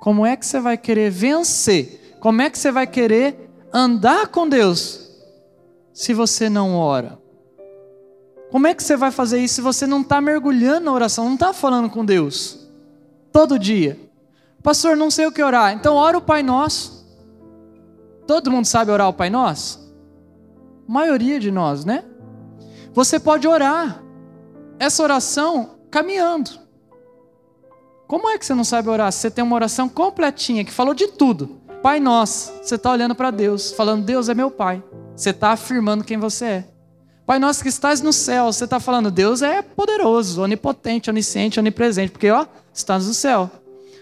Como 0.00 0.24
é 0.24 0.36
que 0.36 0.46
você 0.46 0.60
vai 0.60 0.76
querer 0.76 1.10
vencer? 1.10 2.16
Como 2.20 2.40
é 2.40 2.50
que 2.50 2.58
você 2.58 2.70
vai 2.70 2.86
querer 2.86 3.50
andar 3.72 4.28
com 4.28 4.48
Deus 4.48 5.08
se 5.92 6.14
você 6.14 6.48
não 6.48 6.76
ora? 6.76 7.18
Como 8.50 8.66
é 8.66 8.74
que 8.74 8.82
você 8.82 8.96
vai 8.96 9.10
fazer 9.10 9.40
isso 9.40 9.56
se 9.56 9.60
você 9.60 9.86
não 9.86 10.00
está 10.00 10.20
mergulhando 10.20 10.86
na 10.86 10.92
oração, 10.92 11.26
não 11.26 11.34
está 11.34 11.52
falando 11.52 11.90
com 11.90 12.04
Deus 12.04 12.68
todo 13.32 13.58
dia? 13.58 13.98
Pastor, 14.62 14.96
não 14.96 15.10
sei 15.10 15.26
o 15.26 15.32
que 15.32 15.42
orar. 15.42 15.72
Então 15.72 15.96
ora 15.96 16.16
o 16.16 16.22
Pai 16.22 16.42
Nosso. 16.42 17.06
Todo 18.26 18.50
mundo 18.50 18.66
sabe 18.66 18.90
orar 18.90 19.08
o 19.08 19.12
Pai 19.12 19.30
Nosso? 19.30 19.87
Maioria 20.88 21.38
de 21.38 21.50
nós, 21.50 21.84
né? 21.84 22.02
Você 22.94 23.20
pode 23.20 23.46
orar 23.46 24.02
essa 24.78 25.02
oração 25.02 25.76
caminhando. 25.90 26.50
Como 28.06 28.28
é 28.30 28.38
que 28.38 28.46
você 28.46 28.54
não 28.54 28.64
sabe 28.64 28.88
orar? 28.88 29.12
Você 29.12 29.30
tem 29.30 29.44
uma 29.44 29.54
oração 29.54 29.86
completinha 29.86 30.64
que 30.64 30.72
falou 30.72 30.94
de 30.94 31.08
tudo. 31.08 31.60
Pai 31.82 32.00
nosso, 32.00 32.52
você 32.62 32.76
está 32.76 32.90
olhando 32.90 33.14
para 33.14 33.30
Deus, 33.30 33.70
falando: 33.70 34.04
Deus 34.04 34.30
é 34.30 34.34
meu 34.34 34.50
Pai. 34.50 34.82
Você 35.14 35.30
está 35.30 35.50
afirmando 35.50 36.02
quem 36.02 36.16
você 36.16 36.44
é. 36.44 36.68
Pai 37.26 37.38
nosso 37.38 37.62
que 37.62 37.68
estás 37.68 38.00
no 38.00 38.12
céu, 38.12 38.50
você 38.50 38.64
está 38.64 38.80
falando: 38.80 39.10
Deus 39.10 39.42
é 39.42 39.60
poderoso, 39.60 40.42
onipotente, 40.42 41.10
onisciente, 41.10 41.60
onipresente, 41.60 42.10
porque 42.10 42.30
ó, 42.30 42.46
estás 42.72 43.06
no 43.06 43.12
céu. 43.12 43.50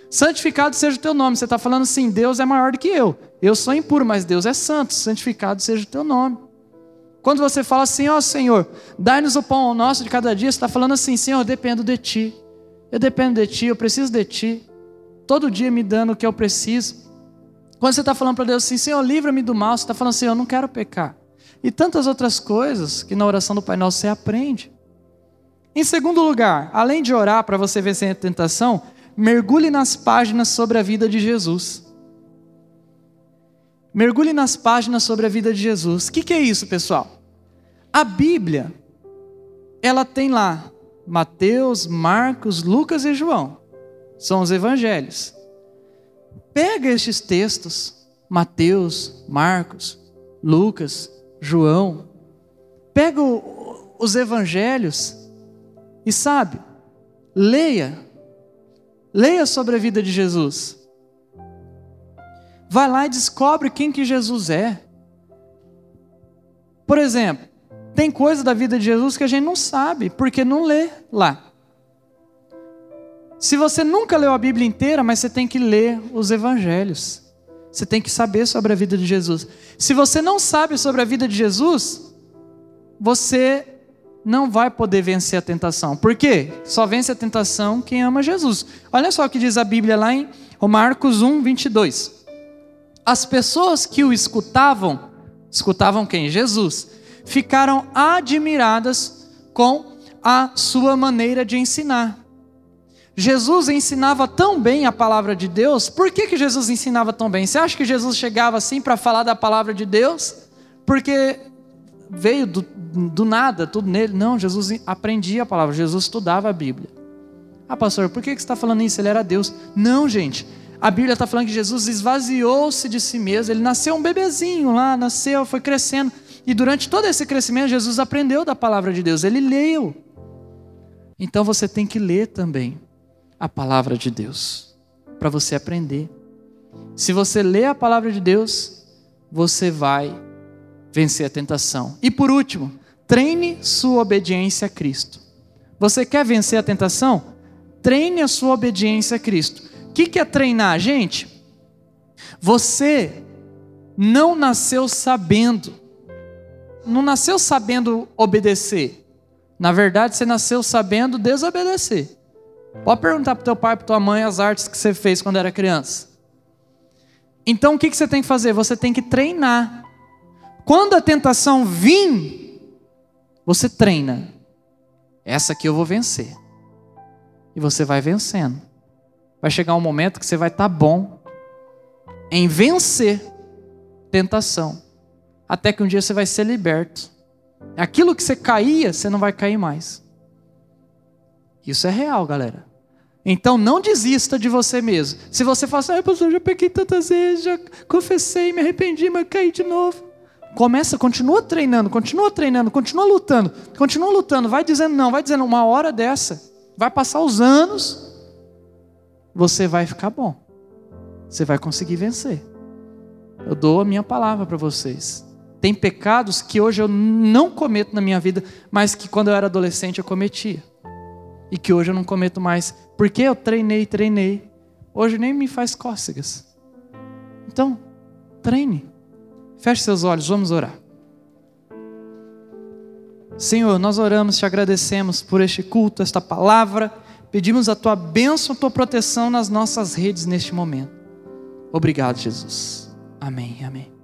Santificado 0.09 0.77
seja 0.77 0.97
o 0.97 1.01
teu 1.01 1.13
nome. 1.13 1.37
Você 1.37 1.45
está 1.45 1.59
falando 1.59 1.83
assim: 1.83 2.09
Deus 2.09 2.39
é 2.39 2.45
maior 2.45 2.71
do 2.71 2.79
que 2.79 2.89
eu. 2.89 3.19
Eu 3.43 3.57
sou 3.57 3.75
impuro, 3.75 4.07
mas 4.07 4.25
Deus 4.25 4.47
é 4.47 4.55
santo. 4.55 4.95
Santificado 4.95 5.61
seja 5.61 5.83
o 5.83 5.87
teu 5.87 6.05
nome. 6.05 6.46
Quando 7.27 7.41
você 7.41 7.65
fala 7.65 7.83
assim, 7.83 8.07
ó 8.07 8.19
oh, 8.19 8.23
Senhor, 8.23 8.69
dai-nos 8.97 9.35
o 9.35 9.43
pão 9.43 9.75
nosso 9.75 10.05
de 10.05 10.09
cada 10.09 10.33
dia, 10.33 10.47
você 10.49 10.55
está 10.55 10.69
falando 10.69 10.93
assim, 10.93 11.17
Senhor, 11.17 11.41
eu 11.41 11.45
dependo 11.45 11.83
de 11.83 11.99
Ti. 11.99 12.33
Eu 12.93 13.01
dependo 13.01 13.41
de 13.41 13.49
Ti, 13.49 13.67
eu 13.67 13.75
preciso 13.75 14.13
de 14.13 14.25
Ti. 14.25 14.65
Todo 15.27 15.51
dia 15.51 15.69
me 15.69 15.83
dando 15.83 16.13
o 16.13 16.17
que 16.17 16.25
eu 16.25 16.33
preciso. 16.33 17.11
Quando 17.81 17.95
você 17.95 18.01
está 18.03 18.15
falando 18.15 18.37
para 18.37 18.45
Deus 18.45 18.63
assim, 18.63 18.79
Senhor, 18.79 19.03
livra-me 19.03 19.43
do 19.43 19.57
mal, 19.57 19.77
você 19.77 19.83
está 19.83 19.93
falando 19.93 20.11
assim, 20.11 20.27
eu 20.27 20.37
não 20.37 20.47
quero 20.47 20.69
pecar. 20.69 21.17
e 21.65 21.73
tantas 21.73 22.07
outras 22.07 22.39
coisas 22.39 23.03
que 23.03 23.17
na 23.17 23.27
oração 23.27 23.57
do 23.57 23.63
Pai 23.63 23.77
Nosso 23.77 23.99
você 23.99 24.07
aprende. 24.07 24.73
Em 25.75 25.83
segundo 25.83 26.23
lugar, 26.23 26.71
além 26.73 27.03
de 27.03 27.13
orar 27.13 27.43
para 27.43 27.57
você 27.57 27.83
vencer 27.83 28.09
a 28.09 28.15
tentação, 28.15 28.83
mergulhe 29.17 29.69
nas 29.69 29.97
páginas 29.97 30.47
sobre 30.47 30.79
a 30.79 30.83
vida 30.83 31.09
de 31.09 31.19
Jesus. 31.19 31.86
Mergulhe 33.97 34.35
nas 34.35 34.57
páginas 34.57 35.05
sobre 35.05 35.25
a 35.25 35.29
vida 35.31 35.55
de 35.55 35.63
Jesus. 35.63 36.09
O 36.09 36.13
que, 36.13 36.23
que 36.23 36.35
é 36.35 36.39
isso, 36.39 36.67
pessoal? 36.67 37.19
A 37.91 38.05
Bíblia, 38.05 38.71
ela 39.81 40.05
tem 40.05 40.29
lá 40.29 40.71
Mateus, 41.07 41.87
Marcos, 41.87 42.63
Lucas 42.63 43.07
e 43.07 43.15
João. 43.15 43.57
São 44.19 44.43
os 44.43 44.51
evangelhos. 44.51 45.35
Pega 46.53 46.91
estes 46.91 47.23
textos, 47.23 48.07
Mateus, 48.29 49.25
Marcos, 49.31 49.99
Lucas, 50.43 51.11
João, 51.41 52.11
pega 52.93 53.23
o, 53.23 53.95
os 53.99 54.15
evangelhos 54.15 55.17
e 56.05 56.13
sabe, 56.13 56.61
leia, 57.35 57.99
leia 59.13 59.47
sobre 59.47 59.77
a 59.77 59.79
vida 59.79 60.03
de 60.03 60.13
Jesus. 60.13 60.76
Vai 62.69 62.89
lá 62.89 63.07
e 63.07 63.09
descobre 63.09 63.71
quem 63.71 63.93
que 63.93 64.05
Jesus 64.05 64.51
é. 64.51 64.83
Por 66.87 66.99
exemplo, 66.99 67.47
tem 67.95 68.11
coisa 68.11 68.45
da 68.45 68.55
vida 68.55 68.79
de 68.79 68.85
Jesus 68.85 69.17
que 69.17 69.25
a 69.25 69.27
gente 69.27 69.45
não 69.45 69.57
sabe, 69.57 70.11
porque 70.11 70.45
não 70.45 70.65
lê 70.65 70.91
lá. 71.11 71.53
Se 73.39 73.57
você 73.57 73.85
nunca 73.85 74.17
leu 74.17 74.33
a 74.33 74.39
Bíblia 74.39 74.67
inteira, 74.67 75.03
mas 75.03 75.19
você 75.19 75.29
tem 75.29 75.47
que 75.47 75.59
ler 75.59 76.01
os 76.13 76.31
evangelhos. 76.31 77.23
Você 77.71 77.85
tem 77.85 78.01
que 78.01 78.11
saber 78.11 78.47
sobre 78.47 78.73
a 78.73 78.77
vida 78.77 78.97
de 78.97 79.05
Jesus. 79.05 79.47
Se 79.79 79.93
você 79.93 80.23
não 80.23 80.39
sabe 80.39 80.79
sobre 80.79 81.03
a 81.03 81.05
vida 81.05 81.29
de 81.29 81.35
Jesus, 81.37 82.15
você 82.99 83.67
não 84.25 84.51
vai 84.51 84.71
poder 84.71 85.03
vencer 85.03 85.39
a 85.39 85.43
tentação. 85.43 85.97
Por 85.97 86.17
quê? 86.17 86.51
Só 86.65 86.87
vence 86.87 87.13
a 87.13 87.15
tentação 87.15 87.83
quem 87.83 88.03
ama 88.03 88.23
Jesus. 88.23 88.67
Olha 88.91 89.13
só 89.13 89.25
o 89.25 89.31
que 89.31 89.39
diz 89.39 89.57
a 89.59 89.65
Bíblia 89.65 89.97
lá 89.97 90.13
em 90.13 90.29
Marcos 90.61 91.23
1, 91.23 91.43
22. 91.43 92.16
As 93.07 93.25
pessoas 93.25 93.87
que 93.87 94.03
o 94.03 94.13
escutavam, 94.13 95.13
escutavam 95.49 96.05
quem? 96.05 96.29
Jesus 96.29 96.91
ficaram 97.25 97.87
admiradas 97.95 99.29
com 99.55 99.97
a 100.21 100.51
sua 100.57 100.97
maneira 100.97 101.45
de 101.45 101.57
ensinar. 101.57 102.19
Jesus 103.17 103.69
ensinava 103.69 104.27
tão 104.27 104.61
bem 104.61 104.87
a 104.87 104.93
palavra 104.93 105.37
de 105.37 105.47
Deus, 105.47 105.89
por 105.89 106.11
que, 106.11 106.27
que 106.27 106.37
Jesus 106.37 106.69
ensinava 106.69 107.13
tão 107.13 107.31
bem? 107.31 107.47
Você 107.47 107.59
acha 107.59 107.77
que 107.77 107.85
Jesus 107.85 108.17
chegava 108.17 108.57
assim 108.57 108.81
para 108.81 108.97
falar 108.97 109.23
da 109.23 109.37
palavra 109.37 109.73
de 109.73 109.87
Deus? 109.87 110.35
Porque 110.85 111.39
veio 112.11 112.47
do, 112.47 112.63
do 112.63 113.25
nada, 113.25 113.67
tudo 113.67 113.89
nele? 113.89 114.13
Não, 114.13 114.37
Jesus 114.37 114.81
aprendia 114.85 115.45
a 115.45 115.47
palavra, 115.47 115.75
Jesus 115.75 116.05
estudava 116.05 116.51
a 116.51 116.53
Bíblia. 116.53 116.91
Ah, 117.69 117.77
pastor, 117.77 118.09
por 118.09 118.23
que, 118.23 118.35
que 118.35 118.41
você 118.41 118.45
está 118.45 118.55
falando 118.55 118.83
isso? 118.83 119.01
Ele 119.01 119.09
era 119.09 119.23
Deus. 119.23 119.53
Não, 119.75 120.09
gente. 120.09 120.47
A 120.81 120.91
Bíblia 120.91 121.15
está 121.15 121.27
falando 121.27 121.47
que 121.47 121.53
Jesus 121.53 121.89
esvaziou-se 121.89 122.89
de 122.89 123.01
si 123.01 123.19
mesmo. 123.19 123.53
Ele 123.53 123.63
nasceu 123.63 123.95
um 123.95 124.03
bebezinho 124.03 124.73
lá, 124.73 124.97
nasceu, 124.97 125.45
foi 125.45 125.61
crescendo. 125.61 126.13
E 126.47 126.55
durante 126.55 126.89
todo 126.89 127.07
esse 127.07 127.27
crescimento, 127.27 127.69
Jesus 127.69 127.99
aprendeu 127.99 128.45
da 128.45 128.55
palavra 128.55 128.93
de 128.93 129.03
Deus, 129.03 129.25
ele 129.25 129.41
leu. 129.41 129.95
Então 131.19 131.43
você 131.43 131.67
tem 131.67 131.87
que 131.87 131.99
ler 131.99 132.29
também 132.29 132.79
a 133.41 133.49
palavra 133.49 133.97
de 133.97 134.11
Deus, 134.11 134.77
para 135.19 135.29
você 135.29 135.55
aprender. 135.55 136.09
Se 136.95 137.13
você 137.13 137.43
lê 137.43 137.65
a 137.65 137.75
palavra 137.75 138.13
de 138.13 138.21
Deus, 138.21 138.85
você 139.33 139.71
vai 139.71 140.15
vencer 140.93 141.27
a 141.27 141.31
tentação. 141.31 141.99
E 142.03 142.11
por 142.11 142.31
último, 142.31 142.73
treine 143.07 143.59
sua 143.63 144.03
obediência 144.03 144.67
a 144.67 144.69
Cristo. 144.69 145.21
Você 145.79 146.07
quer 146.07 146.25
vencer 146.25 146.59
a 146.59 146.63
tentação? 146.63 147.35
Treine 147.83 148.23
a 148.23 148.29
sua 148.29 148.55
obediência 148.55 149.17
a 149.17 149.21
Cristo. 149.21 149.63
O 150.03 150.09
que 150.09 150.19
é 150.19 150.25
treinar, 150.25 150.79
gente? 150.79 151.43
Você 152.41 153.23
não 153.97 154.37
nasceu 154.37 154.89
sabendo 154.89 155.87
não 156.87 157.03
nasceu 157.03 157.39
sabendo 157.39 158.09
obedecer. 158.17 159.05
Na 159.59 159.73
verdade, 159.73 160.17
você 160.17 160.25
nasceu 160.25 160.63
sabendo 160.63 161.19
desobedecer. 161.19 162.17
Pode 162.85 163.01
perguntar 163.01 163.35
para 163.35 163.45
teu 163.45 163.57
pai 163.57 163.77
para 163.77 163.87
tua 163.87 163.99
mãe 163.99 164.23
as 164.23 164.39
artes 164.39 164.69
que 164.69 164.79
você 164.79 164.95
fez 164.95 165.21
quando 165.21 165.37
era 165.37 165.51
criança. 165.51 166.09
Então, 167.45 167.75
o 167.75 167.79
que 167.79 167.93
você 167.93 168.07
tem 168.07 168.23
que 168.23 168.29
fazer? 168.29 168.53
Você 168.53 168.77
tem 168.77 168.93
que 168.93 169.03
treinar. 169.03 169.85
Quando 170.65 170.95
a 170.95 171.01
tentação 171.01 171.65
vir, 171.65 172.61
você 173.45 173.69
treina. 173.69 174.29
Essa 175.25 175.53
aqui 175.53 175.69
eu 175.69 175.75
vou 175.75 175.85
vencer. 175.85 176.37
E 177.55 177.61
você 177.61 177.85
vai 177.85 178.01
vencendo. 178.01 178.61
Vai 179.41 179.51
chegar 179.51 179.75
um 179.75 179.81
momento 179.81 180.19
que 180.19 180.27
você 180.27 180.37
vai 180.37 180.49
estar 180.49 180.65
tá 180.65 180.69
bom 180.69 181.21
em 182.31 182.49
vencer 182.49 183.21
tentação 184.11 184.83
até 185.49 185.73
que 185.73 185.83
um 185.83 185.87
dia 185.87 186.03
você 186.03 186.13
vai 186.13 186.27
ser 186.27 186.45
liberto. 186.45 187.11
Aquilo 187.77 188.15
que 188.15 188.23
você 188.23 188.35
caía, 188.35 188.93
você 188.93 189.09
não 189.09 189.19
vai 189.19 189.33
cair 189.33 189.57
mais. 189.57 190.03
Isso 191.67 191.87
é 191.87 191.91
real, 191.91 192.27
galera. 192.27 192.67
Então 193.25 193.59
não 193.59 193.81
desista 193.81 194.39
de 194.39 194.49
você 194.49 194.81
mesmo. 194.81 195.19
Se 195.33 195.43
você 195.43 195.67
fala 195.67 195.81
assim, 195.81 195.93
ah, 195.93 196.03
pastor, 196.03 196.31
já 196.31 196.41
pequei 196.41 196.71
tantas 196.71 197.09
vezes, 197.09 197.45
já 197.45 197.59
confessei, 197.89 198.53
me 198.53 198.61
arrependi, 198.61 199.11
mas 199.11 199.27
caí 199.29 199.51
de 199.51 199.65
novo. 199.65 200.05
Começa, 200.55 200.97
continua 200.97 201.43
treinando, 201.43 201.91
continua 201.91 202.31
treinando, 202.31 202.71
continua 202.71 203.05
lutando, 203.05 203.53
continua 203.77 204.11
lutando, 204.11 204.49
vai 204.49 204.65
dizendo 204.65 204.95
não, 204.95 205.11
vai 205.11 205.23
dizendo 205.23 205.45
uma 205.45 205.67
hora 205.67 205.93
dessa, 205.93 206.41
vai 206.79 206.91
passar 206.91 207.21
os 207.21 207.43
anos, 207.43 208.16
você 209.37 209.69
vai 209.69 209.85
ficar 209.85 210.09
bom. 210.09 210.35
Você 211.29 211.45
vai 211.45 211.59
conseguir 211.59 211.97
vencer. 211.97 212.43
Eu 213.47 213.55
dou 213.55 213.83
a 213.83 213.85
minha 213.85 214.03
palavra 214.03 214.47
para 214.47 214.57
vocês. 214.57 215.25
Tem 215.61 215.75
pecados 215.75 216.41
que 216.41 216.59
hoje 216.59 216.81
eu 216.81 216.89
não 216.89 217.51
cometo 217.51 217.95
na 217.95 218.01
minha 218.01 218.19
vida, 218.19 218.43
mas 218.71 218.95
que 218.95 219.09
quando 219.09 219.29
eu 219.29 219.35
era 219.35 219.47
adolescente 219.47 219.99
eu 219.99 220.05
cometia. 220.05 220.63
E 221.51 221.59
que 221.59 221.73
hoje 221.73 221.91
eu 221.91 221.95
não 221.95 222.03
cometo 222.03 222.41
mais. 222.41 222.75
Porque 222.97 223.23
eu 223.23 223.37
treinei, 223.37 223.85
treinei. 223.85 224.51
Hoje 224.95 225.19
nem 225.19 225.35
me 225.35 225.47
faz 225.47 225.75
cócegas. 225.75 226.47
Então, 227.47 227.79
treine. 228.43 228.89
Feche 229.59 229.83
seus 229.83 230.03
olhos, 230.03 230.29
vamos 230.29 230.51
orar. 230.51 230.79
Senhor, 233.37 233.79
nós 233.79 233.99
oramos, 233.99 234.39
te 234.39 234.47
agradecemos 234.47 235.21
por 235.21 235.43
este 235.43 235.63
culto, 235.63 236.03
esta 236.03 236.23
palavra. 236.23 236.91
Pedimos 237.37 237.69
a 237.69 237.77
tua 237.77 237.95
bênção, 237.95 238.57
a 238.57 238.59
tua 238.59 238.71
proteção 238.71 239.29
nas 239.29 239.51
nossas 239.51 239.95
redes 239.95 240.25
neste 240.25 240.55
momento. 240.55 240.91
Obrigado, 241.71 242.17
Jesus. 242.17 242.97
Amém, 243.21 243.63
amém. 243.63 243.96